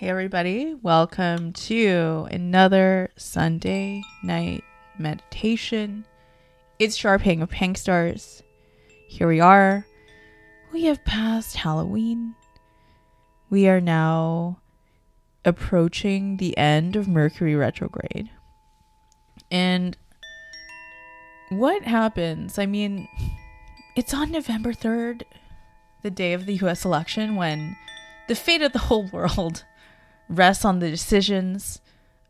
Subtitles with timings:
[0.00, 4.64] Hey, everybody, welcome to another Sunday night
[4.98, 6.06] meditation.
[6.78, 8.42] It's Sharp Hang of Pink Stars.
[9.08, 9.84] Here we are.
[10.72, 12.34] We have passed Halloween.
[13.50, 14.60] We are now
[15.44, 18.30] approaching the end of Mercury retrograde.
[19.50, 19.98] And
[21.50, 22.58] what happens?
[22.58, 23.06] I mean,
[23.94, 25.24] it's on November 3rd,
[26.02, 27.76] the day of the US election, when
[28.28, 29.64] the fate of the whole world
[30.30, 31.80] rests on the decisions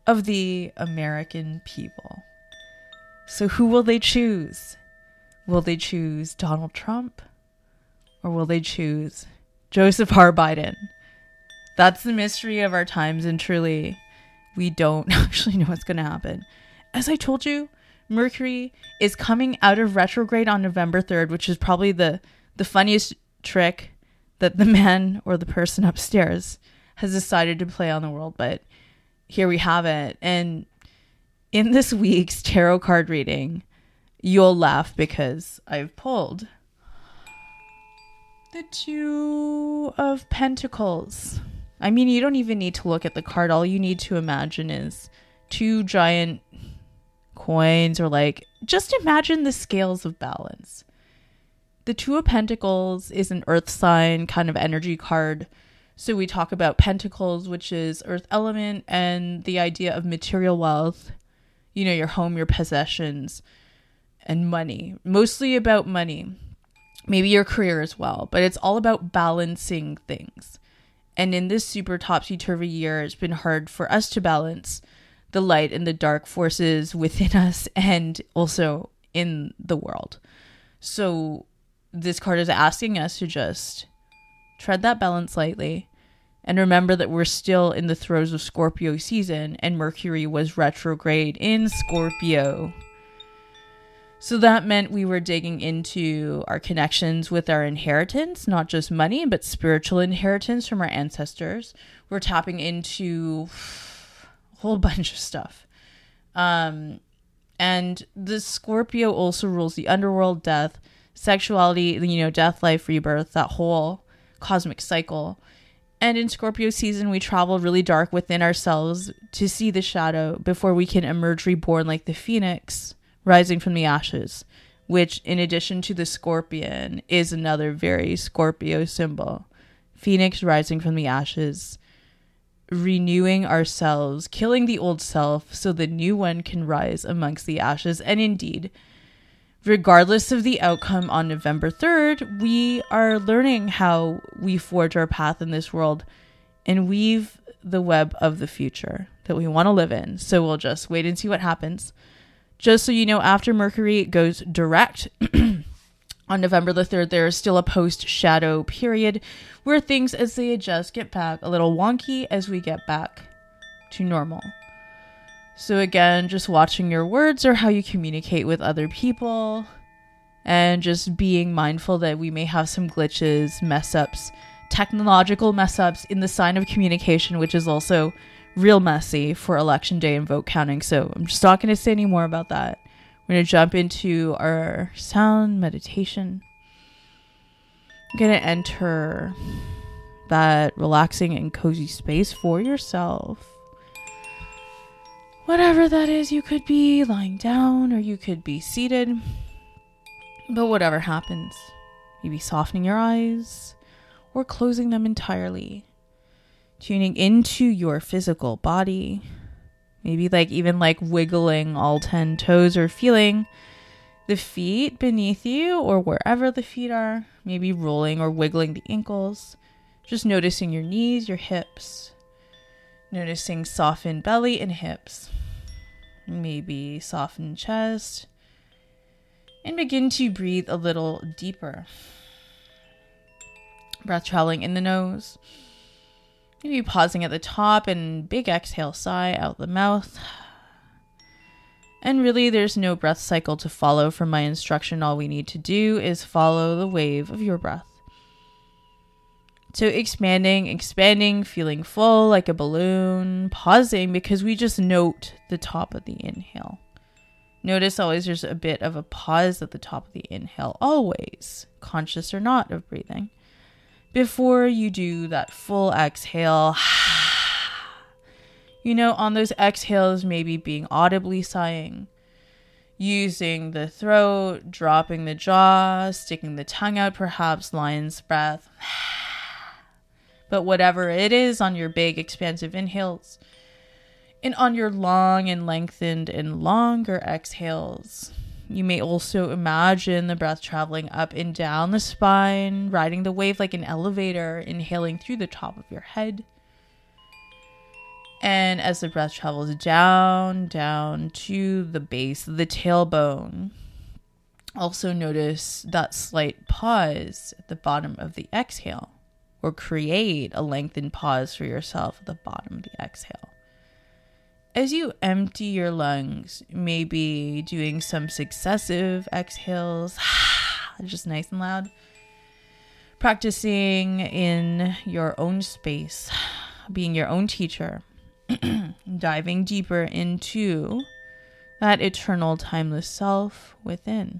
[0.07, 2.23] of the American people.
[3.27, 4.75] So, who will they choose?
[5.47, 7.21] Will they choose Donald Trump
[8.23, 9.25] or will they choose
[9.69, 10.33] Joseph R.
[10.33, 10.75] Biden?
[11.77, 13.97] That's the mystery of our times, and truly,
[14.55, 16.45] we don't actually know what's going to happen.
[16.93, 17.69] As I told you,
[18.09, 22.19] Mercury is coming out of retrograde on November 3rd, which is probably the,
[22.57, 23.91] the funniest trick
[24.39, 26.59] that the man or the person upstairs
[26.95, 28.61] has decided to play on the world, but
[29.27, 30.17] here we have it.
[30.21, 30.65] And
[31.51, 33.63] in this week's tarot card reading,
[34.21, 36.47] you'll laugh because I've pulled
[38.53, 41.39] the Two of Pentacles.
[41.79, 43.49] I mean, you don't even need to look at the card.
[43.49, 45.09] All you need to imagine is
[45.49, 46.41] two giant
[47.33, 50.83] coins, or like, just imagine the scales of balance.
[51.85, 55.47] The Two of Pentacles is an earth sign kind of energy card
[55.95, 61.11] so we talk about pentacles, which is earth element, and the idea of material wealth,
[61.73, 63.41] you know, your home, your possessions,
[64.25, 64.95] and money.
[65.03, 66.35] Mostly about money.
[67.07, 70.59] Maybe your career as well, but it's all about balancing things.
[71.17, 74.81] And in this super topsy turvy year, it's been hard for us to balance
[75.31, 80.19] the light and the dark forces within us and also in the world.
[80.79, 81.45] So
[81.93, 83.85] this card is asking us to just
[84.61, 85.89] tread that balance lightly
[86.43, 91.37] and remember that we're still in the throes of Scorpio season, and Mercury was retrograde
[91.39, 92.73] in Scorpio.
[94.19, 99.25] So that meant we were digging into our connections with our inheritance, not just money,
[99.25, 101.73] but spiritual inheritance from our ancestors.
[102.09, 103.49] We're tapping into
[104.53, 105.67] a whole bunch of stuff.
[106.33, 106.99] Um,
[107.59, 110.79] and the Scorpio also rules the underworld, death,
[111.13, 114.03] sexuality, you know, death, life, rebirth, that whole
[114.41, 115.39] cosmic cycle.
[116.01, 120.73] And in Scorpio season, we travel really dark within ourselves to see the shadow before
[120.73, 124.43] we can emerge reborn like the phoenix rising from the ashes,
[124.87, 129.45] which, in addition to the scorpion, is another very Scorpio symbol.
[129.95, 131.77] Phoenix rising from the ashes,
[132.71, 138.01] renewing ourselves, killing the old self so the new one can rise amongst the ashes.
[138.01, 138.71] And indeed,
[139.65, 145.41] regardless of the outcome on November 3rd, we are learning how we forge our path
[145.41, 146.03] in this world
[146.65, 150.17] and weave the web of the future that we want to live in.
[150.17, 151.93] So we'll just wait and see what happens.
[152.57, 155.07] Just so you know, after Mercury goes direct
[156.29, 159.21] on November the 3rd, there is still a post shadow period
[159.63, 163.21] where things as they adjust get back a little wonky as we get back
[163.91, 164.41] to normal.
[165.55, 169.65] So, again, just watching your words or how you communicate with other people,
[170.43, 174.31] and just being mindful that we may have some glitches, mess ups,
[174.69, 178.11] technological mess ups in the sign of communication, which is also
[178.55, 180.81] real messy for election day and vote counting.
[180.81, 182.79] So, I'm just not going to say any more about that.
[183.27, 186.41] We're going to jump into our sound meditation.
[188.11, 189.33] I'm going to enter
[190.29, 193.45] that relaxing and cozy space for yourself
[195.51, 199.09] whatever that is, you could be lying down or you could be seated.
[200.49, 201.53] But whatever happens,
[202.23, 203.75] maybe softening your eyes
[204.33, 205.83] or closing them entirely.
[206.79, 209.23] Tuning into your physical body.
[210.05, 213.45] Maybe like even like wiggling all 10 toes or feeling
[214.27, 217.25] the feet beneath you or wherever the feet are.
[217.43, 219.57] Maybe rolling or wiggling the ankles.
[220.05, 222.11] Just noticing your knees, your hips,
[223.13, 225.29] Noticing softened belly and hips.
[226.27, 228.27] Maybe soften chest.
[229.63, 231.85] And begin to breathe a little deeper.
[234.05, 235.37] Breath traveling in the nose.
[236.63, 240.17] Maybe pausing at the top and big exhale sigh out the mouth.
[242.01, 245.03] And really, there's no breath cycle to follow from my instruction.
[245.03, 247.90] All we need to do is follow the wave of your breath.
[249.73, 255.93] So expanding, expanding, feeling full like a balloon, pausing because we just note the top
[255.93, 256.79] of the inhale.
[257.63, 261.67] Notice always there's a bit of a pause at the top of the inhale, always,
[261.79, 263.29] conscious or not of breathing.
[264.13, 266.75] Before you do that full exhale,
[268.83, 272.07] You know, on those exhales, maybe being audibly sighing,
[272.97, 278.69] using the throat, dropping the jaw, sticking the tongue out, perhaps lion's breath.
[280.51, 283.39] But whatever it is on your big, expansive inhales,
[284.43, 288.33] and on your long and lengthened and longer exhales,
[288.67, 293.61] you may also imagine the breath traveling up and down the spine, riding the wave
[293.61, 296.43] like an elevator, inhaling through the top of your head.
[298.41, 303.71] And as the breath travels down, down to the base of the tailbone,
[304.75, 309.11] also notice that slight pause at the bottom of the exhale,
[309.61, 313.51] or create a lengthened pause for yourself at the bottom of the exhale
[314.73, 320.17] as you empty your lungs, maybe doing some successive exhales,
[321.03, 321.91] just nice and loud,
[323.19, 326.29] practicing in your own space,
[326.91, 328.01] being your own teacher,
[329.17, 331.01] diving deeper into
[331.79, 334.39] that eternal, timeless self within.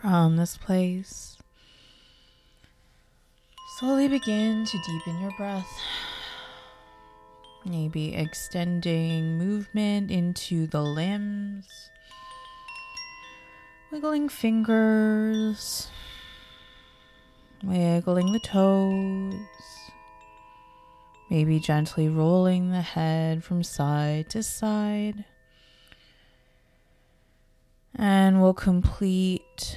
[0.00, 1.36] From this place,
[3.78, 5.68] slowly begin to deepen your breath.
[7.66, 11.66] Maybe extending movement into the limbs,
[13.92, 15.88] wiggling fingers,
[17.62, 19.34] wiggling the toes,
[21.28, 25.26] maybe gently rolling the head from side to side.
[27.94, 29.76] And we'll complete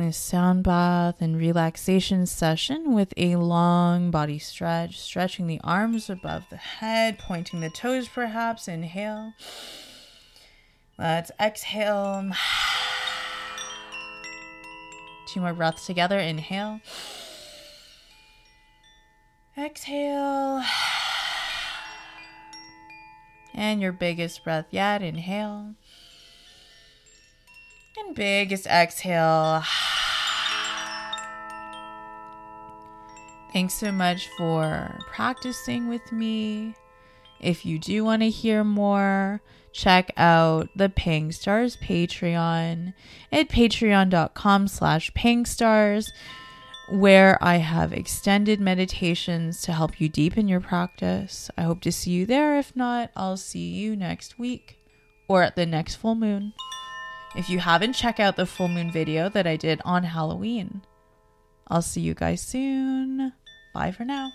[0.00, 6.44] this sound bath and relaxation session with a long body stretch, stretching the arms above
[6.50, 8.66] the head, pointing the toes perhaps.
[8.66, 9.34] Inhale.
[10.98, 12.30] Let's exhale.
[15.28, 16.18] Two more breaths together.
[16.18, 16.80] Inhale.
[19.56, 20.62] Exhale.
[23.54, 25.02] And your biggest breath yet.
[25.02, 25.74] Inhale.
[27.96, 29.62] And biggest exhale.
[33.52, 36.74] Thanks so much for practicing with me.
[37.40, 39.40] If you do want to hear more,
[39.72, 42.94] check out the Paying Stars Patreon
[43.32, 46.10] at patreon.com slash payingstars,
[46.92, 51.50] where I have extended meditations to help you deepen your practice.
[51.56, 52.58] I hope to see you there.
[52.58, 54.78] If not, I'll see you next week
[55.26, 56.52] or at the next full moon.
[57.36, 60.82] If you haven't, check out the full moon video that I did on Halloween.
[61.68, 63.32] I'll see you guys soon.
[63.72, 64.32] Bye for now.